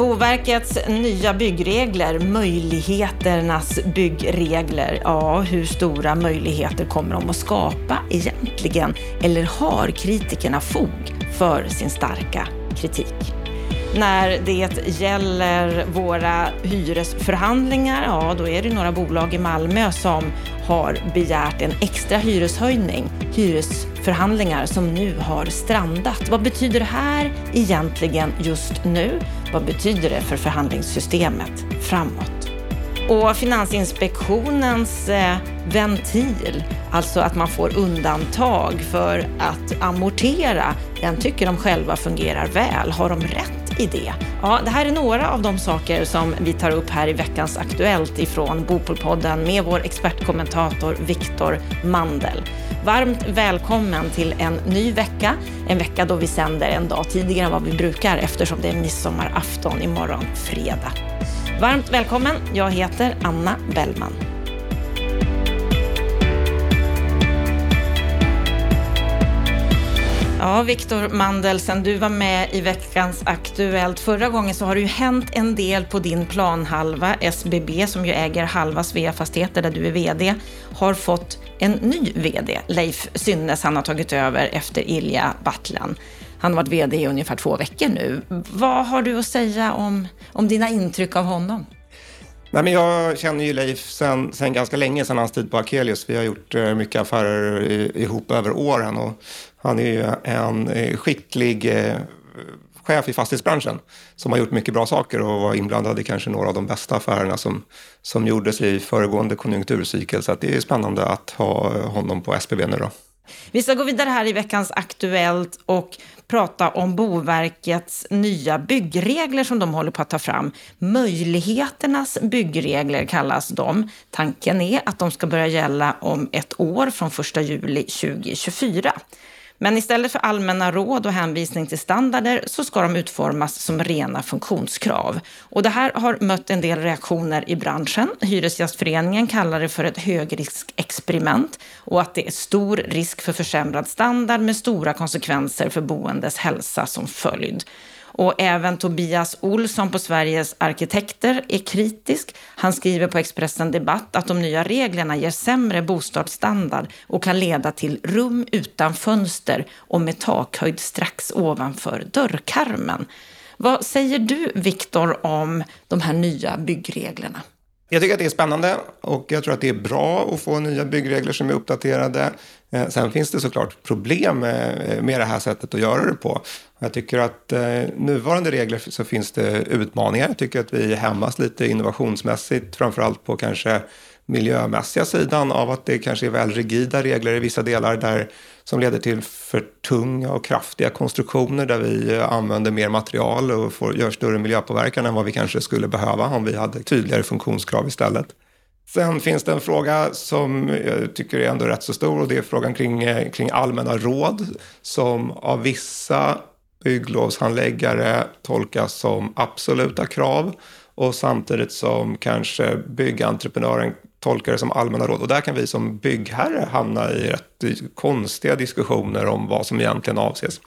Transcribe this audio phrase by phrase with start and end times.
[0.00, 5.00] Boverkets nya byggregler, möjligheternas byggregler.
[5.04, 8.94] Ja, hur stora möjligheter kommer de att skapa egentligen?
[9.22, 13.39] Eller har kritikerna fog för sin starka kritik?
[13.94, 14.68] När det
[15.00, 20.24] gäller våra hyresförhandlingar, ja då är det några bolag i Malmö som
[20.66, 23.04] har begärt en extra hyreshöjning.
[23.34, 26.28] Hyresförhandlingar som nu har strandat.
[26.30, 29.20] Vad betyder det här egentligen just nu?
[29.52, 32.50] Vad betyder det för förhandlingssystemet framåt?
[33.08, 35.36] Och Finansinspektionens eh,
[35.72, 42.90] ventil, alltså att man får undantag för att amortera, den tycker de själva fungerar väl.
[42.90, 44.12] Har de rätt i det?
[44.42, 47.56] Ja, det här är några av de saker som vi tar upp här i veckans
[47.56, 52.42] Aktuellt ifrån Bopolpodden med vår expertkommentator Viktor Mandel.
[52.84, 55.34] Varmt välkommen till en ny vecka,
[55.68, 58.76] en vecka då vi sänder en dag tidigare än vad vi brukar eftersom det är
[58.76, 60.92] midsommarafton imorgon fredag.
[61.60, 64.29] Varmt välkommen, jag heter Anna Bellman.
[70.42, 74.80] Ja, Viktor Mandel, sen du var med i veckans Aktuellt förra gången så har det
[74.80, 77.14] ju hänt en del på din planhalva.
[77.14, 80.34] SBB, som ju äger halva Svea Fastigheter där du är VD,
[80.74, 82.60] har fått en ny VD.
[82.66, 85.94] Leif Synnes, han har tagit över efter Ilja Battlan.
[86.38, 88.20] Han har varit VD i ungefär två veckor nu.
[88.50, 91.66] Vad har du att säga om, om dina intryck av honom?
[92.52, 96.10] Nej, men jag känner ju Leif sen, sen ganska länge, sen hans tid på Akelius.
[96.10, 98.96] Vi har gjort eh, mycket affärer eh, ihop över åren.
[98.96, 99.22] Och
[99.62, 101.96] han är ju en eh, skicklig eh,
[102.82, 103.78] chef i fastighetsbranschen
[104.16, 106.96] som har gjort mycket bra saker och var inblandad i kanske några av de bästa
[106.96, 107.64] affärerna som,
[108.02, 110.22] som gjordes i föregående konjunkturcykel.
[110.22, 112.90] Så det är spännande att ha honom på SPV nu då.
[113.50, 115.96] Vi ska gå vidare här i veckans Aktuellt och
[116.28, 120.52] prata om Boverkets nya byggregler som de håller på att ta fram.
[120.78, 123.88] Möjligheternas byggregler kallas de.
[124.10, 128.92] Tanken är att de ska börja gälla om ett år från 1 juli 2024.
[129.62, 134.22] Men istället för allmänna råd och hänvisning till standarder så ska de utformas som rena
[134.22, 135.20] funktionskrav.
[135.38, 138.08] Och det här har mött en del reaktioner i branschen.
[138.20, 144.40] Hyresgästföreningen kallar det för ett högriskexperiment och att det är stor risk för försämrad standard
[144.40, 147.64] med stora konsekvenser för boendes hälsa som följd.
[148.12, 152.36] Och även Tobias Olsson på Sveriges arkitekter är kritisk.
[152.56, 157.72] Han skriver på Expressen Debatt att de nya reglerna ger sämre bostadsstandard och kan leda
[157.72, 163.06] till rum utan fönster och med takhöjd strax ovanför dörrkarmen.
[163.56, 167.42] Vad säger du, Viktor, om de här nya byggreglerna?
[167.88, 170.60] Jag tycker att det är spännande och jag tror att det är bra att få
[170.60, 172.32] nya byggregler som är uppdaterade.
[172.70, 176.14] Eh, sen finns det såklart problem eh, eh, med det här sättet att göra det
[176.14, 176.42] på.
[176.78, 177.52] Jag tycker att
[177.96, 180.28] nuvarande regler så finns det utmaningar.
[180.28, 183.82] Jag tycker att vi hämmas lite innovationsmässigt, framförallt på kanske
[184.26, 188.28] miljömässiga sidan av att det kanske är väl rigida regler i vissa delar där
[188.64, 193.96] som leder till för tunga och kraftiga konstruktioner där vi använder mer material och får,
[193.96, 198.26] gör större miljöpåverkan än vad vi kanske skulle behöva om vi hade tydligare funktionskrav istället.
[198.94, 202.36] Sen finns det en fråga som jag tycker är ändå rätt så stor och det
[202.36, 204.46] är frågan kring, eh, kring allmänna råd
[204.82, 206.38] som av vissa
[206.84, 210.54] bygglovshandläggare tolkas som absoluta krav
[210.94, 215.20] och samtidigt som kanske byggentreprenören tolkar det som allmänna råd.
[215.20, 220.18] Och där kan vi som byggherre hamna i rätt konstiga diskussioner om vad som egentligen
[220.18, 220.60] avses.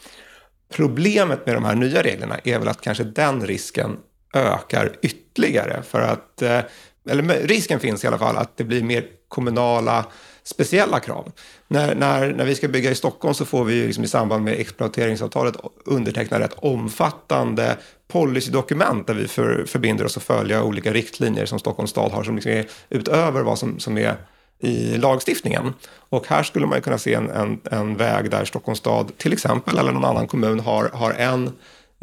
[0.74, 3.98] Problemet med de här nya reglerna är väl att kanske den risken
[4.34, 6.60] ökar ytterligare för att, eh,
[7.10, 10.06] eller risken finns i alla fall att det blir mer kommunala
[10.44, 11.32] speciella krav.
[11.68, 14.60] När, när, när vi ska bygga i Stockholm så får vi liksom i samband med
[14.60, 15.56] exploateringsavtalet
[15.86, 17.78] underteckna rätt omfattande
[18.08, 22.36] policydokument där vi för, förbinder oss att följa olika riktlinjer som Stockholms stad har som
[22.36, 24.16] liksom är utöver vad som, som är
[24.60, 25.74] i lagstiftningen.
[26.10, 29.78] Och här skulle man kunna se en, en, en, väg där Stockholms stad till exempel
[29.78, 31.52] eller någon annan kommun har, har en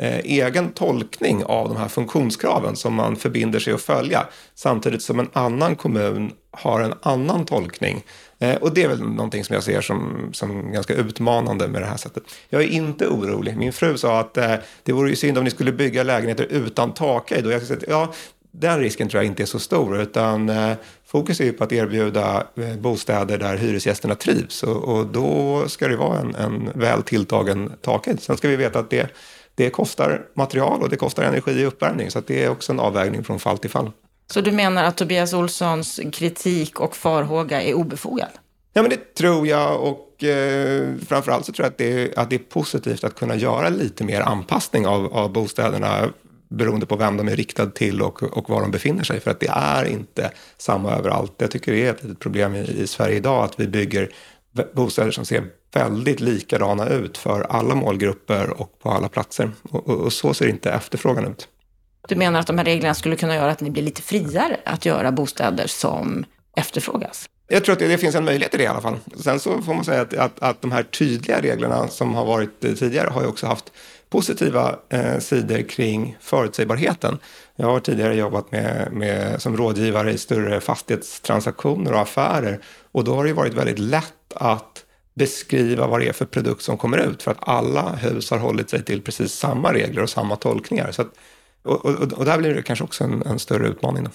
[0.02, 5.20] Eh, egen tolkning av de här funktionskraven som man förbinder sig att följa samtidigt som
[5.20, 8.04] en annan kommun har en annan tolkning
[8.38, 11.86] eh, och det är väl någonting som jag ser som, som ganska utmanande med det
[11.86, 12.22] här sättet.
[12.48, 13.56] Jag är inte orolig.
[13.56, 16.94] Min fru sa att eh, det vore ju synd om ni skulle bygga lägenheter utan
[16.94, 17.46] takhöjd.
[17.46, 18.12] Och jag säga, ja,
[18.50, 20.72] den risken tror jag inte är så stor, utan eh,
[21.06, 24.62] fokus är ju på att erbjuda eh, bostäder där hyresgästerna trivs.
[24.62, 28.22] Och, och då ska det vara en, en väl tilltagen takhöjd.
[28.22, 29.10] Sen ska vi veta att det,
[29.54, 33.24] det kostar material och det kostar energi i uppvärmning, så det är också en avvägning
[33.24, 33.90] från fall till fall.
[34.26, 38.28] Så du menar att Tobias Olssons kritik och farhåga är obefogad?
[38.72, 42.30] Ja, men det tror jag och eh, framförallt så tror jag att det, är, att
[42.30, 46.12] det är positivt att kunna göra lite mer anpassning av, av bostäderna
[46.48, 49.20] beroende på vem de är riktade till och, och var de befinner sig.
[49.20, 51.32] För att det är inte samma överallt.
[51.38, 54.10] Jag tycker det är ett litet problem i, i Sverige idag att vi bygger
[54.72, 59.50] bostäder som ser väldigt likadana ut för alla målgrupper och på alla platser.
[59.62, 61.48] Och, och, och, så ser inte efterfrågan ut.
[62.08, 64.84] Du menar att de här reglerna skulle kunna göra att ni blir lite friare att
[64.84, 66.24] göra bostäder som
[66.56, 67.28] efterfrågas?
[67.48, 68.98] Jag tror att det, det, finns en möjlighet i det i alla fall.
[69.16, 72.60] Sen så får man säga att, att, att de här tydliga reglerna som har varit
[72.60, 73.72] tidigare har ju också haft
[74.10, 77.18] positiva eh, sidor kring förutsägbarheten.
[77.56, 82.60] Jag har tidigare jobbat med, med, som rådgivare i större fastighetstransaktioner och affärer
[82.92, 84.84] och då har det varit väldigt lätt att
[85.14, 88.70] beskriva vad det är för produkt som kommer ut för att alla hus har hållit
[88.70, 90.92] sig till precis samma regler och samma tolkningar.
[90.92, 91.08] Så att,
[91.62, 94.04] och, och, och där blir det kanske också en, en större utmaning.
[94.04, 94.10] Då.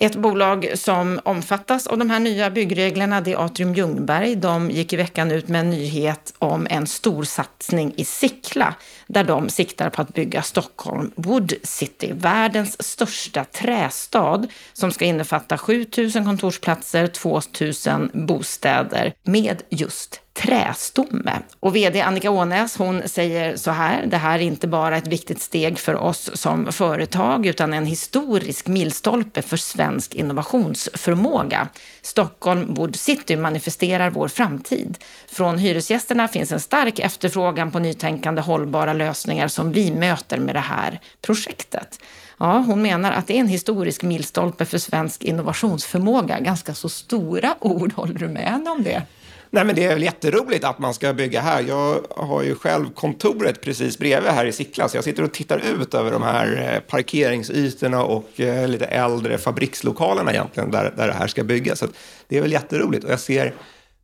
[0.00, 4.36] Ett bolag som omfattas av de här nya byggreglerna det är Atrium Ljungberg.
[4.36, 8.74] De gick i veckan ut med en nyhet om en stor satsning i Sickla
[9.06, 15.58] där de siktar på att bygga Stockholm Wood City, världens största trästad som ska innefatta
[15.58, 21.38] 7000 kontorsplatser, 2000 bostäder med just trästomme.
[21.60, 25.42] Och vd Annika Ånäs, hon säger så här, det här är inte bara ett viktigt
[25.42, 31.68] steg för oss som företag utan en historisk milstolpe för svensk innovationsförmåga.
[32.02, 34.98] Stockholm Wood City manifesterar vår framtid.
[35.28, 40.60] Från hyresgästerna finns en stark efterfrågan på nytänkande hållbara lösningar som vi möter med det
[40.60, 42.00] här projektet.
[42.38, 46.40] Ja, hon menar att det är en historisk milstolpe för svensk innovationsförmåga.
[46.40, 49.02] Ganska så stora ord, håller du med henne om det?
[49.50, 51.64] Nej, men det är väl jätteroligt att man ska bygga här.
[51.68, 55.58] Jag har ju själv kontoret precis bredvid här i Sickla, så jag sitter och tittar
[55.58, 61.12] ut över de här eh, parkeringsytorna och eh, lite äldre fabrikslokalerna egentligen, där, där det
[61.12, 61.78] här ska byggas.
[61.78, 61.86] Så
[62.28, 63.04] det är väl jätteroligt.
[63.04, 63.54] Och jag ser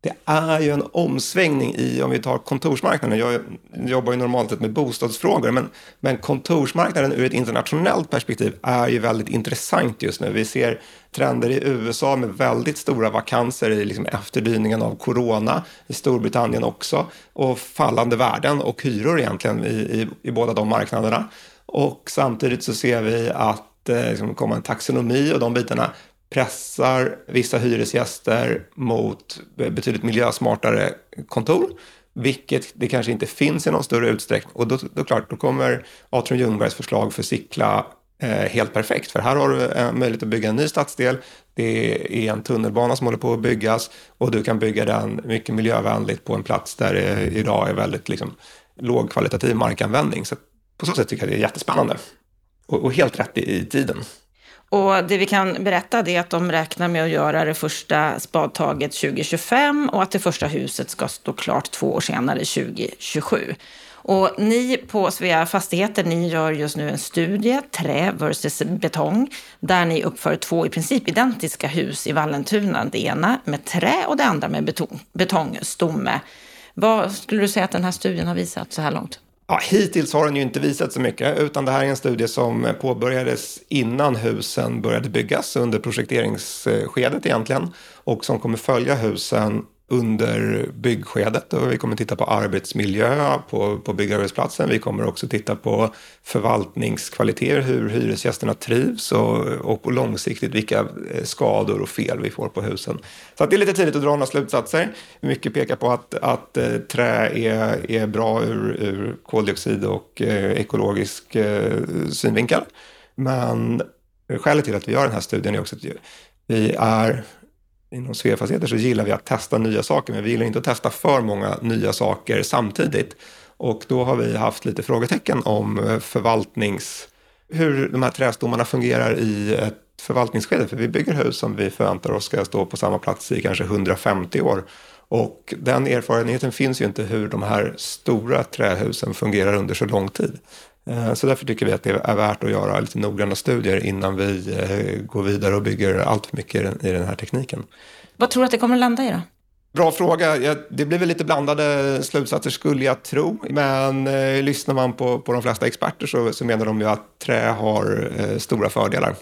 [0.04, 3.40] det är ju en omsvängning i, om vi tar kontorsmarknaden, jag
[3.88, 5.68] jobbar ju normalt sett med bostadsfrågor, men,
[6.00, 10.32] men kontorsmarknaden ur ett internationellt perspektiv är ju väldigt intressant just nu.
[10.32, 10.80] Vi ser
[11.14, 17.06] trender i USA med väldigt stora vakanser i liksom efterdyningen av corona, i Storbritannien också,
[17.32, 21.28] och fallande värden och hyror egentligen i, i, i båda de marknaderna.
[21.66, 25.90] Och samtidigt så ser vi att eh, liksom, kommer en taxonomi och de bitarna
[26.30, 30.90] pressar vissa hyresgäster mot betydligt miljösmartare
[31.28, 31.70] kontor,
[32.14, 34.52] vilket det kanske inte finns i någon större utsträckning.
[34.54, 37.86] Och då, då, klart, då kommer Atrium Ljungbergs förslag för Sickla
[38.24, 41.16] Eh, helt perfekt, för här har du eh, möjlighet att bygga en ny stadsdel.
[41.54, 45.54] Det är en tunnelbana som håller på att byggas och du kan bygga den mycket
[45.54, 48.34] miljövänligt på en plats där det idag är väldigt liksom,
[48.80, 50.24] lågkvalitativ markanvändning.
[50.24, 50.36] Så
[50.78, 51.96] på så sätt tycker jag det är jättespännande
[52.66, 54.04] och, och helt rätt i, i tiden.
[54.68, 58.92] Och det vi kan berätta är att de räknar med att göra det första spadtaget
[58.92, 63.54] 2025 och att det första huset ska stå klart två år senare, 2027.
[64.06, 69.30] Och ni på Svea Fastigheter, ni gör just nu en studie, trä versus betong,
[69.60, 72.84] där ni uppför två i princip identiska hus i Vallentuna.
[72.84, 76.20] Det ena med trä och det andra med betong, betongstomme.
[76.74, 79.20] Vad skulle du säga att den här studien har visat så här långt?
[79.46, 82.28] Ja, hittills har den ju inte visat så mycket, utan det här är en studie
[82.28, 87.72] som påbörjades innan husen började byggas, under projekteringsskedet egentligen,
[88.04, 93.92] och som kommer följa husen under byggskedet och vi kommer titta på arbetsmiljö på, på
[93.92, 94.68] byggarbetsplatsen.
[94.68, 101.80] Vi kommer också titta på förvaltningskvaliteter, hur hyresgästerna trivs och, och långsiktigt vilka eh, skador
[101.80, 102.98] och fel vi får på husen.
[103.38, 104.94] Så det är lite tidigt att dra några slutsatser.
[105.20, 110.52] Mycket pekar på att, att eh, trä är, är bra ur, ur koldioxid och eh,
[110.52, 111.72] ekologisk eh,
[112.10, 112.62] synvinkel.
[113.14, 113.82] Men
[114.40, 115.84] skälet till att vi gör den här studien är också att
[116.46, 117.24] vi är
[117.94, 120.90] inom Sveafastigheter så gillar vi att testa nya saker, men vi gillar inte att testa
[120.90, 123.16] för många nya saker samtidigt.
[123.56, 127.08] Och då har vi haft lite frågetecken om eh, förvaltnings...
[127.48, 130.68] hur de här trästommarna fungerar i ett förvaltningsskede.
[130.68, 133.64] För vi bygger hus som vi förväntar oss ska stå på samma plats i kanske
[133.64, 134.64] 150 år.
[135.08, 140.08] Och den erfarenheten finns ju inte hur de här stora trähusen fungerar under så lång
[140.08, 140.38] tid.
[140.90, 144.16] Eh, så därför tycker vi att det är värt att göra lite noggranna studier innan
[144.16, 147.62] vi eh, går vidare och bygger allt för mycket i den här tekniken.
[148.16, 149.20] Vad tror du att det kommer att landa i då?
[149.72, 150.54] Bra fråga.
[150.70, 153.38] Det blir väl lite blandade slutsatser skulle jag tro.
[153.50, 157.18] Men eh, lyssnar man på, på de flesta experter så, så menar de ju att
[157.18, 159.14] trä har eh, stora fördelar.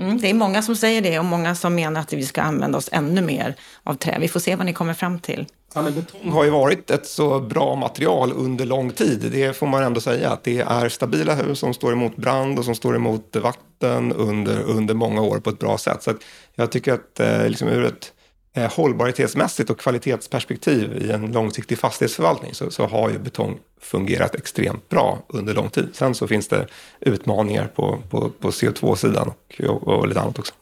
[0.00, 2.78] Mm, det är många som säger det och många som menar att vi ska använda
[2.78, 4.16] oss ännu mer av trä.
[4.20, 5.46] Vi får se vad ni kommer fram till.
[5.74, 9.28] Ja, men betong har ju varit ett så bra material under lång tid.
[9.32, 10.30] Det får man ändå säga.
[10.30, 14.62] Att det är stabila hus som står emot brand och som står emot vatten under,
[14.62, 16.02] under många år på ett bra sätt.
[16.02, 16.12] Så
[16.54, 18.12] jag tycker att eh, liksom ur ett
[18.56, 24.88] eh, hållbarhetsmässigt och kvalitetsperspektiv i en långsiktig fastighetsförvaltning så, så, har ju betong fungerat extremt
[24.88, 25.88] bra under lång tid.
[25.92, 26.66] Sen så finns det
[27.00, 30.54] utmaningar på, på, på CO2-sidan och, och, och lite annat också.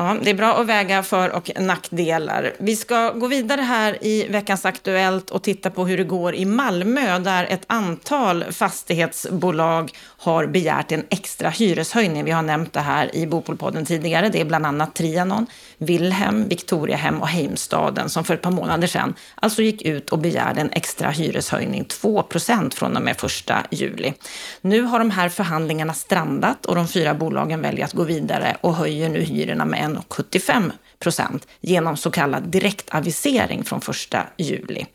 [0.00, 2.52] Ja, det är bra att väga för och nackdelar.
[2.58, 6.44] Vi ska gå vidare här i veckans Aktuellt och titta på hur det går i
[6.44, 12.24] Malmö där ett antal fastighetsbolag har begärt en extra hyreshöjning.
[12.24, 14.28] Vi har nämnt det här i Bopolpodden tidigare.
[14.28, 15.46] Det är bland annat Trianon,
[15.78, 20.60] Wilhelm, Victoriahem och Heimstaden som för ett par månader sedan alltså gick ut och begärde
[20.60, 24.14] en extra hyreshöjning, 2% från och med 1 juli.
[24.60, 28.74] Nu har de här förhandlingarna strandat och de fyra bolagen väljer att gå vidare och
[28.74, 34.86] höjer nu hyrorna med 1,75 eh, procent genom så kallad direktavisering från 1 juli.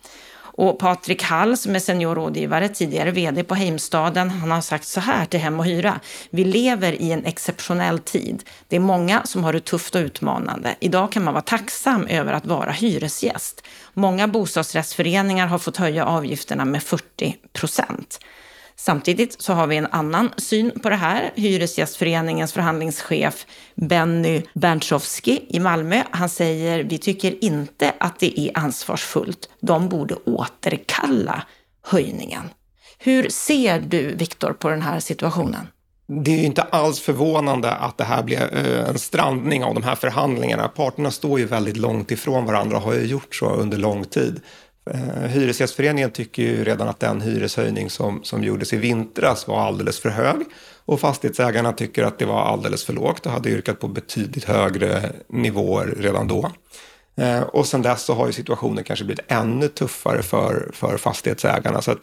[0.55, 5.25] Och Patrik Hall som är seniorrådgivare, tidigare vd på Heimstaden, han har sagt så här
[5.25, 5.99] till Hem och Hyra.
[6.29, 8.43] Vi lever i en exceptionell tid.
[8.67, 10.75] Det är många som har det tufft och utmanande.
[10.79, 13.63] Idag kan man vara tacksam över att vara hyresgäst.
[13.93, 18.19] Många bostadsrättsföreningar har fått höja avgifterna med 40 procent.
[18.75, 21.31] Samtidigt så har vi en annan syn på det här.
[21.35, 29.49] Hyresgästföreningens förhandlingschef Benny Berntsowski i Malmö, han säger vi tycker inte att det är ansvarsfullt.
[29.59, 31.43] De borde återkalla
[31.85, 32.43] höjningen.
[32.97, 35.67] Hur ser du, Viktor, på den här situationen?
[36.07, 39.95] Det är inte alls förvånande att det här blir eh, en strandning av de här
[39.95, 40.67] förhandlingarna.
[40.67, 44.41] Parterna står ju väldigt långt ifrån varandra och har ju gjort så under lång tid.
[44.91, 49.99] Eh, Hyresgästföreningen tycker ju redan att den hyreshöjning som, som gjordes i vintras var alldeles
[49.99, 50.37] för hög.
[50.85, 55.11] Och fastighetsägarna tycker att det var alldeles för lågt och hade yrkat på betydligt högre
[55.27, 56.51] nivåer redan då.
[57.15, 61.81] Eh, och sen dess så har ju situationen kanske blivit ännu tuffare för, för fastighetsägarna.
[61.81, 61.99] Så att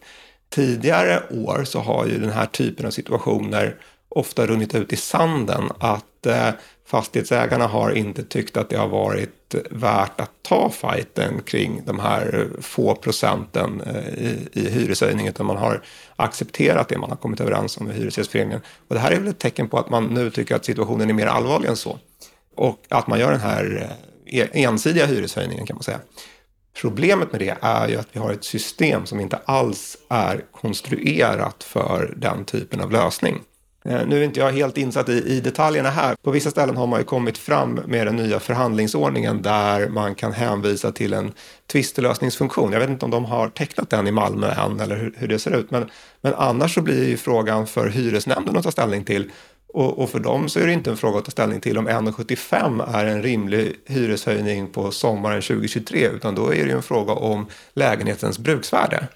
[0.51, 3.77] tidigare år så har ju den här typen av situationer
[4.09, 5.71] ofta runnit ut i sanden.
[5.79, 11.43] Att att eh, fastighetsägarna har inte tyckt att det har varit värt att ta fighten
[11.43, 15.83] kring de här få procenten eh, i, i hyreshöjning utan man har
[16.17, 18.61] accepterat det man har kommit överens om med Hyresgästföreningen.
[18.89, 21.15] Och det här är väl ett tecken på att man nu tycker att situationen är
[21.15, 21.99] mer allvarlig än så.
[22.57, 23.91] Och att man gör den här
[24.27, 26.01] eh, ensidiga hyreshöjningen kan man säga.
[26.81, 31.65] Problemet med det är ju att vi har ett system som inte alls är konstruerat
[31.65, 33.41] för den typen av lösning.
[33.85, 36.17] Eh, nu är inte jag helt insatt i, i, detaljerna här.
[36.23, 40.33] På vissa ställen har man ju kommit fram med den nya förhandlingsordningen där man kan
[40.33, 41.33] hänvisa till en
[41.73, 42.73] tvistelösningsfunktion.
[42.73, 45.39] Jag vet inte om de har tecknat den i Malmö än eller hur, hur det
[45.39, 45.71] ser ut.
[45.71, 49.31] Men, men annars så blir ju frågan för hyresnämnden att ta ställning till.
[49.73, 51.89] Och, och för dem så är det inte en fråga att ta ställning till om
[51.89, 57.13] 1,75 är en rimlig hyreshöjning på sommaren 2023 utan då är det ju en fråga
[57.13, 59.09] om lägenhetens bruksvärde.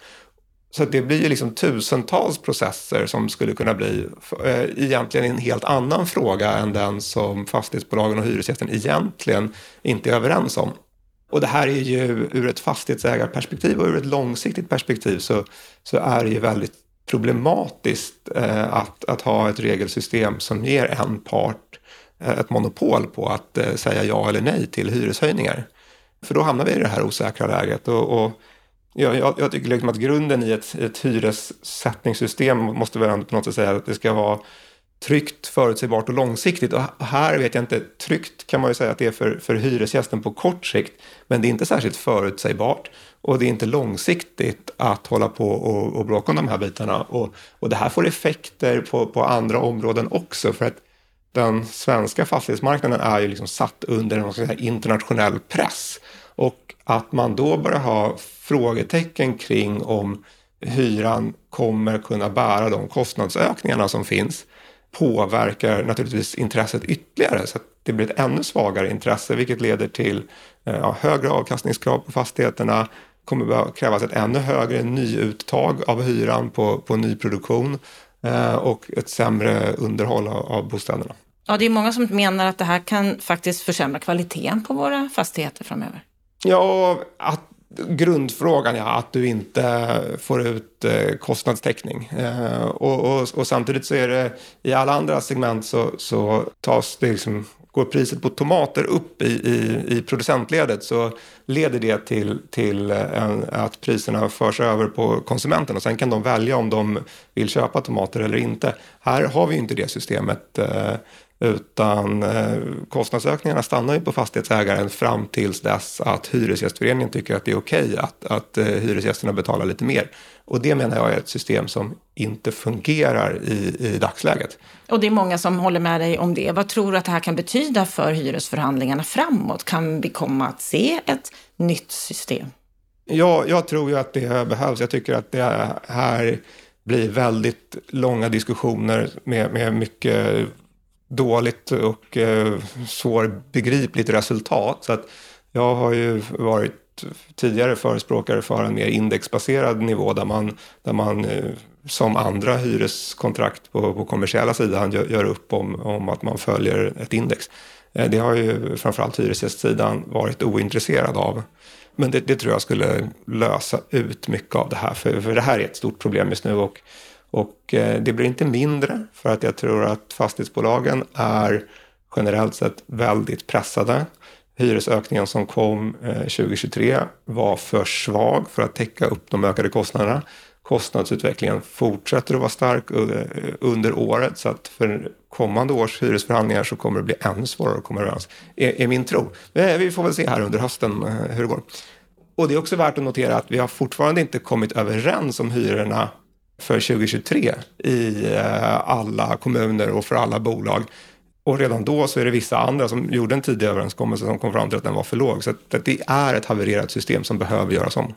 [0.77, 4.07] Så det blir ju liksom tusentals processer som skulle kunna bli
[4.45, 10.15] eh, egentligen en helt annan fråga än den som fastighetsbolagen och hyresgästen egentligen inte är
[10.15, 10.73] överens om.
[11.31, 15.45] Och det här är ju ur ett fastighetsägarperspektiv och ur ett långsiktigt perspektiv så,
[15.83, 16.75] så är det ju väldigt
[17.11, 21.79] problematiskt eh, att, att ha ett regelsystem som ger en part
[22.19, 25.69] eh, ett monopol på att eh, säga ja eller nej till hyreshöjningar.
[26.23, 27.89] För då hamnar vi i det här osäkra läget.
[27.89, 28.41] och, och
[28.97, 33.45] Ja, jag, jag tycker liksom att grunden i ett, ett hyressättningssystem måste väl på något
[33.45, 34.39] sätt säga att det ska vara
[35.05, 36.73] tryggt, förutsägbart och långsiktigt.
[36.73, 39.55] Och här vet jag inte, tryggt kan man ju säga att det är för, för
[39.55, 41.03] hyresgästen på kort sikt.
[41.27, 45.97] Men det är inte särskilt förutsägbart och det är inte långsiktigt att hålla på och,
[45.97, 47.03] och bråka om de här bitarna.
[47.03, 50.53] Och, och det här får effekter på, på andra områden också.
[50.53, 50.77] För att
[51.33, 56.01] den svenska fastighetsmarknaden är ju liksom satt under en internationell press.
[56.37, 60.25] Och att man då börjar ha frågetecken kring om
[60.61, 64.45] hyran kommer kunna bära de kostnadsökningarna som finns
[64.99, 70.23] påverkar naturligtvis intresset ytterligare så att det blir ett ännu svagare intresse vilket leder till
[70.65, 72.89] eh, ja, högre avkastningskrav på fastigheterna
[73.25, 77.79] kommer att krävas ett ännu högre nyuttag av hyran på, på nyproduktion
[78.23, 81.15] eh, och ett sämre underhåll av, av bostäderna.
[81.47, 85.11] Ja, det är många som menar att det här kan faktiskt försämra kvaliteten på våra
[85.15, 86.05] fastigheter framöver.
[86.45, 87.41] Ja, att
[87.89, 92.11] grundfrågan, ja, att du inte får ut eh, kostnadstäckning.
[92.19, 94.33] Eh, och, och, och, samtidigt så är det
[94.63, 99.27] i alla andra segment så, så tas det liksom, går priset på tomater upp i,
[99.27, 101.11] i, i producentledet så
[101.47, 106.11] leder det till, till eh, en, att priserna förs över på konsumenten och sen kan
[106.11, 106.99] de välja om de
[107.35, 108.75] vill köpa tomater eller inte.
[109.01, 110.59] Här har vi inte det systemet.
[110.59, 110.95] Eh,
[111.41, 112.57] utan eh,
[112.89, 117.85] kostnadsökningarna stannar ju på fastighetsägaren fram tills dess att Hyresgästföreningen tycker att det är okej
[117.85, 120.11] okay att, att eh, hyresgästerna betalar lite mer.
[120.45, 124.59] Och det menar jag är ett system som inte fungerar i, i dagsläget.
[124.89, 126.53] Och det är många som håller med dig om det.
[126.53, 129.65] Vad tror du att det här kan betyda för hyresförhandlingarna framåt?
[129.65, 132.47] Kan vi komma att se ett nytt system?
[133.05, 134.81] Ja, jag tror ju att det behövs.
[134.81, 136.41] Jag tycker att det här
[136.85, 140.47] blir väldigt långa diskussioner med, med mycket
[141.09, 142.59] dåligt och eh,
[142.89, 144.85] svårbegripligt resultat.
[144.85, 145.09] Så att
[145.53, 151.25] jag har ju varit tidigare förespråkare för en mer indexbaserad nivå där man, där man
[151.25, 151.45] eh,
[151.87, 156.93] som andra hyreskontrakt på, på kommersiella sidan gör, gör upp om, om att man följer
[157.01, 157.51] ett index.
[157.93, 161.43] Eh, det har ju framförallt hyresgästsidan varit ointresserad av.
[161.97, 165.41] Men det, det, tror jag skulle lösa ut mycket av det här, för, för det
[165.41, 166.55] här är ett stort problem just nu.
[166.55, 166.81] Och,
[167.35, 171.65] och eh, det blir inte mindre för att jag tror att fastighetsbolagen är
[172.17, 174.07] generellt sett väldigt pressade.
[174.57, 180.23] Hyresökningen som kom eh, 2023 var för svag för att täcka upp de ökade kostnaderna.
[180.63, 186.77] Kostnadsutvecklingen fortsätter att vara stark eh, under året så att för kommande års hyresförhandlingar så
[186.77, 189.31] kommer det bli ännu svårare att komma överens, är, är min tro.
[189.53, 191.63] Vi får väl se här under hösten hur det går.
[192.37, 195.51] Och det är också värt att notera att vi har fortfarande inte kommit överens om
[195.51, 196.09] hyrorna
[196.59, 200.83] för 2023 i eh, alla kommuner och för alla bolag.
[201.45, 204.53] Och redan då så är det vissa andra som gjorde en tidig överenskommelse som kom
[204.53, 205.45] fram till att den var för låg.
[205.45, 208.15] Så det är ett havererat system som behöver göras om.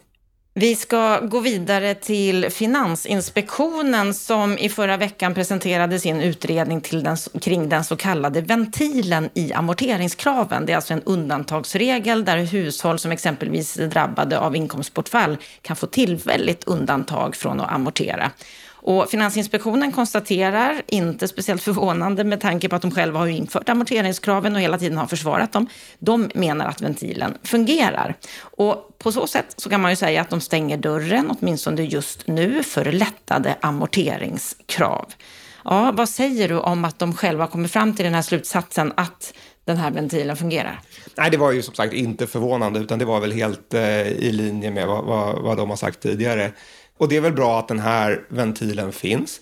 [0.60, 7.18] Vi ska gå vidare till Finansinspektionen som i förra veckan presenterade sin utredning till den,
[7.42, 10.66] kring den så kallade ventilen i amorteringskraven.
[10.66, 15.88] Det är alltså en undantagsregel där hushåll som exempelvis är drabbade av inkomstbortfall kan få
[15.88, 18.32] tillfälligt undantag från att amortera.
[18.88, 24.56] Och Finansinspektionen konstaterar, inte speciellt förvånande med tanke på att de själva har infört amorteringskraven
[24.56, 25.68] och hela tiden har försvarat dem,
[26.00, 28.16] de menar att ventilen fungerar.
[28.40, 32.28] Och på så sätt så kan man ju säga att de stänger dörren, åtminstone just
[32.28, 35.14] nu, för lättade amorteringskrav.
[35.64, 39.34] Ja, vad säger du om att de själva kommer fram till den här slutsatsen att
[39.66, 40.80] den här ventilen fungerar?
[41.18, 44.32] Nej, det var ju som sagt inte förvånande, utan det var väl helt eh, i
[44.32, 46.52] linje med vad, vad, vad de har sagt tidigare.
[46.98, 49.42] Och det är väl bra att den här ventilen finns.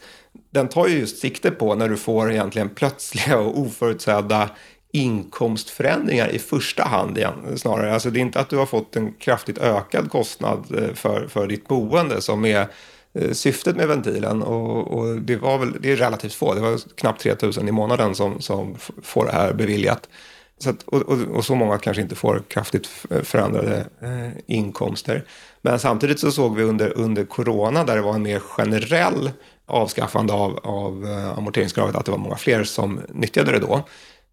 [0.49, 4.49] Den tar ju just sikte på när du får egentligen plötsliga och oförutsedda
[4.91, 7.93] inkomstförändringar i första hand igen, snarare.
[7.93, 11.47] Alltså det är inte att du har fått en kraftigt ökad kostnad eh, för, för
[11.47, 12.67] ditt boende som är
[13.13, 14.43] eh, syftet med ventilen.
[14.43, 17.71] Och, och det, var väl, det är relativt få, det var knappt 3 000 i
[17.71, 20.09] månaden som, som får det här beviljat.
[20.57, 22.87] Så att, och, och, och, så många kanske inte får kraftigt
[23.23, 25.23] förändrade eh, inkomster.
[25.61, 29.31] Men samtidigt så såg vi under, under corona, där det var en mer generell
[29.65, 33.83] avskaffande av, av eh, amorteringskravet, att det var många fler som nyttjade det då.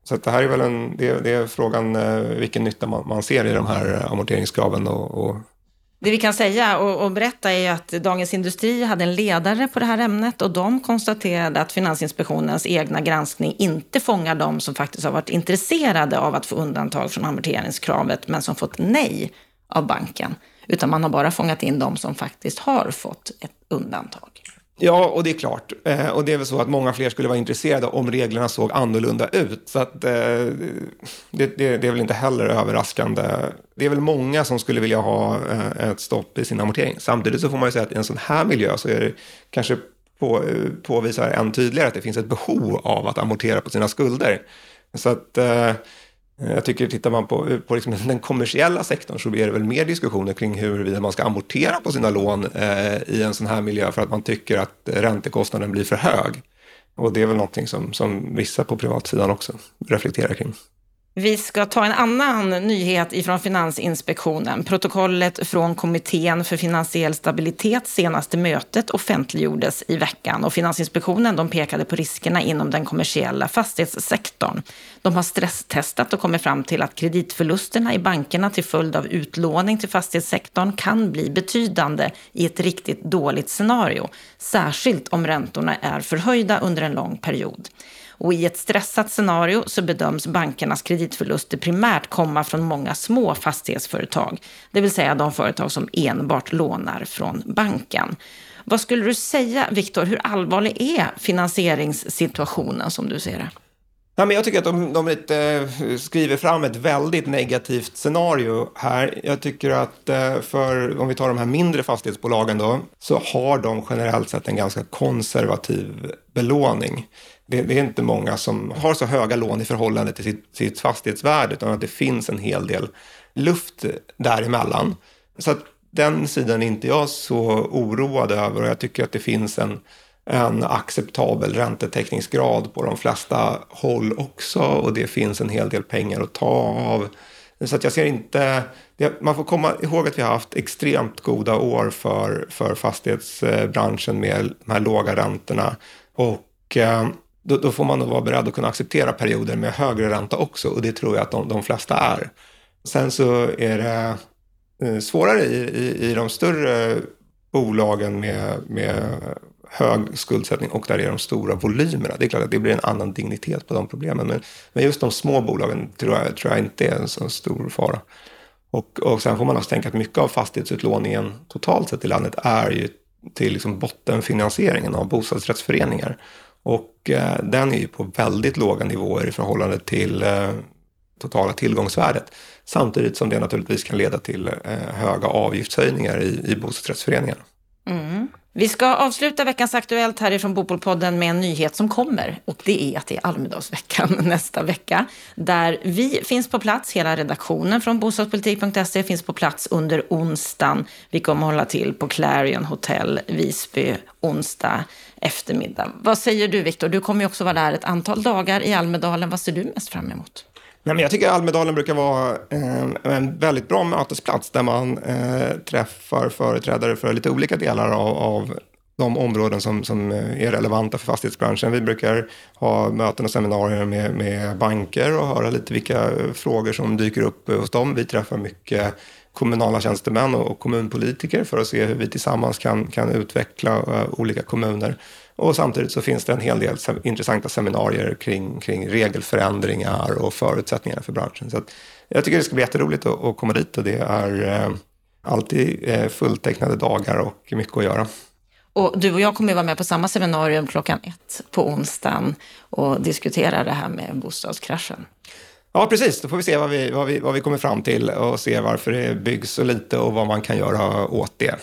[0.04, 3.22] Så det här är väl en, det, det är frågan eh, vilken nytta man, man,
[3.22, 5.36] ser i de här eh, amorteringskraven och, och
[6.04, 9.78] det vi kan säga och, och, berätta är att Dagens Industri hade en ledare på
[9.78, 15.04] det här ämnet och de konstaterade att Finansinspektionens egna granskning inte fångar de som faktiskt
[15.04, 19.32] har varit intresserade av att få undantag från amorteringskravet men som fått nej
[19.68, 20.34] av banken.
[20.66, 24.41] Utan man har bara fångat in de som faktiskt har fått ett undantag.
[24.84, 25.72] Ja, och det är klart.
[25.84, 28.72] Eh, och det är väl så att många fler skulle vara intresserade om reglerna såg
[28.72, 29.68] annorlunda ut.
[29.68, 30.10] Så att, eh,
[31.30, 33.22] det, det, det, är väl inte heller överraskande.
[33.74, 36.96] Det är väl många som skulle vilja ha eh, ett stopp i sin amortering.
[36.98, 39.12] Samtidigt så får man ju säga att i en sån här miljö så är det
[39.50, 39.76] kanske
[40.18, 43.88] på, eh, påvisar än tydligare att det finns ett behov av att amortera på sina
[43.88, 44.42] skulder.
[44.94, 45.72] Så att Eh,
[46.48, 49.84] jag tycker, tittar man på, på liksom den kommersiella sektorn så blir det väl mer
[49.84, 53.92] diskussioner kring huruvida man ska amortera på sina lån eh, i en sån här miljö
[53.92, 56.42] för att man tycker att räntekostnaden blir för hög.
[56.94, 59.52] Och det är väl någonting som, som vissa på privatsidan också
[59.88, 60.54] reflekterar kring.
[61.14, 64.64] Vi ska ta en annan nyhet ifrån Finansinspektionen.
[64.64, 71.84] Protokollet från Kommittén för finansiell stabilitet senaste mötet offentliggjordes i veckan och Finansinspektionen de pekade
[71.84, 74.62] på riskerna inom den kommersiella fastighetssektorn.
[75.02, 79.78] De har stresstestat och kommit fram till att kreditförlusterna i bankerna till följd av utlåning
[79.78, 86.58] till fastighetssektorn kan bli betydande i ett riktigt dåligt scenario, särskilt om räntorna är förhöjda
[86.58, 87.68] under en lång period.
[88.22, 94.42] Och i ett stressat scenario så bedöms bankernas kreditförluster primärt komma från många små fastighetsföretag,
[94.70, 98.16] det vill säga de företag som enbart lånar från banken.
[98.64, 103.50] Vad skulle du säga, Viktor, hur allvarlig är finansieringssituationen som du ser det?
[104.16, 108.68] Ja, men jag tycker att de, de lite eh, skriver fram ett väldigt negativt scenario
[108.74, 109.20] här.
[109.24, 113.58] Jag tycker att eh, för, om vi tar de här mindre fastighetsbolagen då, så har
[113.58, 117.06] de generellt sett en ganska konservativ belåning.
[117.52, 120.80] Det, det är inte många som har så höga lån i förhållande till sitt, sitt
[120.80, 122.88] fastighetsvärde, utan att det finns en hel del
[123.34, 123.84] luft
[124.16, 124.96] däremellan.
[125.38, 125.58] Så att
[125.90, 129.80] den sidan är inte jag så oroad över och jag tycker att det finns en
[130.24, 136.20] en acceptabel räntetäckningsgrad på de flesta håll också och det finns en hel del pengar
[136.20, 137.08] att ta av.
[137.64, 138.62] Så att jag ser inte,
[139.20, 144.54] man får komma ihåg att vi har haft extremt goda år för, för fastighetsbranschen med
[144.64, 145.76] de här låga räntorna.
[146.14, 147.08] Och eh,
[147.42, 150.68] då, då, får man nog vara beredd att kunna acceptera perioder med högre ränta också
[150.68, 152.30] och det tror jag att de, de flesta är.
[152.84, 154.14] Sen så är det
[154.88, 156.98] eh, svårare i, i, i de större
[157.52, 159.18] bolagen med, med
[159.68, 162.14] hög skuldsättning och där är de stora volymerna.
[162.18, 164.26] Det är klart att det blir en annan dignitet på de problemen.
[164.26, 167.68] Men, men just de små bolagen tror jag, tror jag inte är en så stor
[167.68, 168.00] fara.
[168.70, 172.34] Och, och sen får man också tänka att mycket av fastighetsutlåningen totalt sett i landet
[172.36, 172.88] är ju
[173.34, 176.16] till liksom bottenfinansieringen av bostadsrättsföreningar.
[177.02, 180.50] Och eh, den är ju på väldigt låga nivåer i förhållande till eh,
[181.20, 182.32] totala tillgångsvärdet.
[182.64, 187.36] Samtidigt som det naturligtvis kan leda till eh, höga avgiftshöjningar i, i bostadsrättsföreningar.
[187.86, 188.28] Mm.
[188.54, 192.40] Vi ska avsluta veckans Aktuellt härifrån Bopolpodden med en nyhet som kommer.
[192.44, 195.06] Och det är att det är Almedalsveckan nästa vecka.
[195.34, 200.86] Där vi finns på plats, hela redaktionen från bostadspolitik.se finns på plats under onsdagen.
[201.10, 204.84] Vi kommer hålla till på Clarion Hotel Visby onsdag
[205.22, 205.92] eftermiddag.
[206.02, 206.88] Vad säger du Viktor?
[206.88, 209.30] Du kommer ju också vara där ett antal dagar i Almedalen.
[209.30, 210.44] Vad ser du mest fram emot?
[210.82, 214.98] Nej, men jag tycker Almedalen brukar vara en, eh, en väldigt bra mötesplats där man
[214.98, 218.58] eh, träffar företrädare för lite olika delar av, av
[218.96, 221.72] de områden som, som är relevanta för fastighetsbranschen.
[221.72, 226.96] Vi brukar ha möten och seminarier med, med banker och höra lite vilka frågor som
[226.96, 227.94] dyker upp hos dem.
[227.94, 228.94] Vi träffar mycket
[229.32, 234.42] kommunala tjänstemän och kommunpolitiker för att se hur vi tillsammans kan, kan utveckla eh, olika
[234.42, 234.96] kommuner.
[235.36, 241.02] Och samtidigt så finns det en hel del intressanta seminarier kring, kring regelförändringar och förutsättningarna
[241.02, 241.50] för branschen.
[241.50, 241.60] Så
[242.08, 244.70] jag tycker det ska bli jätteroligt att, att komma dit och det är eh,
[245.22, 248.06] alltid eh, fulltecknade dagar och mycket att göra.
[248.72, 253.00] Och du och jag kommer vara med på samma seminarium klockan ett på onsdagen och
[253.00, 255.06] diskutera det här med bostadskraschen.
[255.72, 256.20] Ja, precis.
[256.20, 258.60] Då får vi se vad vi, vad vi, vad vi kommer fram till och se
[258.60, 261.54] varför det byggs så lite och vad man kan göra åt det.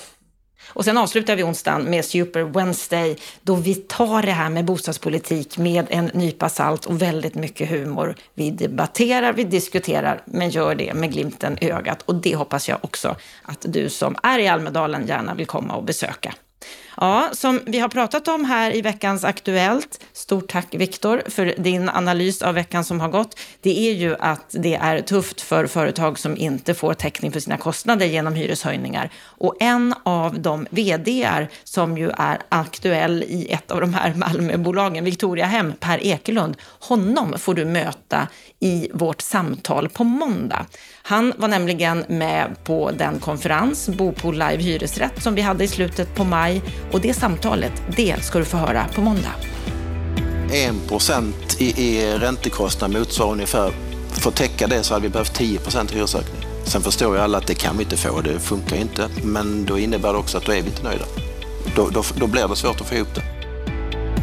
[0.74, 5.58] Och sen avslutar vi onsdagen med Super Wednesday då vi tar det här med bostadspolitik
[5.58, 8.16] med en nypa salt och väldigt mycket humor.
[8.34, 12.02] Vi debatterar, vi diskuterar, men gör det med glimten i ögat.
[12.02, 15.84] Och det hoppas jag också att du som är i Almedalen gärna vill komma och
[15.84, 16.34] besöka.
[16.98, 21.90] Ja, som vi har pratat om här i veckans Aktuellt, stort tack Viktor för din
[21.90, 23.40] analys av veckan som har gått.
[23.62, 27.58] Det är ju att det är tufft för företag som inte får täckning för sina
[27.58, 29.10] kostnader genom hyreshöjningar.
[29.22, 35.06] Och en av de vdar som ju är aktuell i ett av de här Malmöbolagen,
[35.06, 38.28] Victoria Hem, Per Ekelund, honom får du möta
[38.60, 40.66] i vårt samtal på måndag.
[41.10, 46.16] Han var nämligen med på den konferens, Bopool Live Hyresrätt, som vi hade i slutet
[46.16, 46.62] på maj.
[46.92, 49.32] Och det samtalet, det ska du få höra på måndag.
[50.52, 53.72] 1 procent i, i räntekostnad motsvarar ungefär,
[54.10, 56.46] för att täcka det så hade vi behövt 10 procent hyresökning.
[56.64, 59.10] Sen förstår ju alla att det kan vi inte få, det funkar inte.
[59.24, 61.06] Men då innebär det också att då är vi inte nöjda.
[61.76, 63.39] Då, då, då blir det svårt att få ihop det.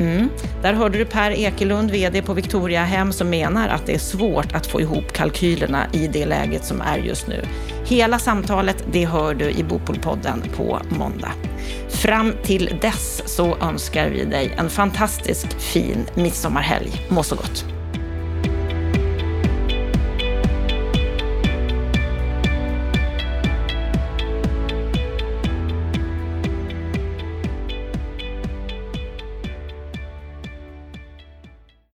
[0.01, 0.29] Mm.
[0.63, 4.55] Där hörde du Per Ekelund, VD på Victoria Hem, som menar att det är svårt
[4.55, 7.43] att få ihop kalkylerna i det läget som är just nu.
[7.85, 11.33] Hela samtalet, det hör du i Bopolpodden på måndag.
[11.89, 16.91] Fram till dess så önskar vi dig en fantastisk fin midsommarhelg.
[17.09, 17.76] Må så gott!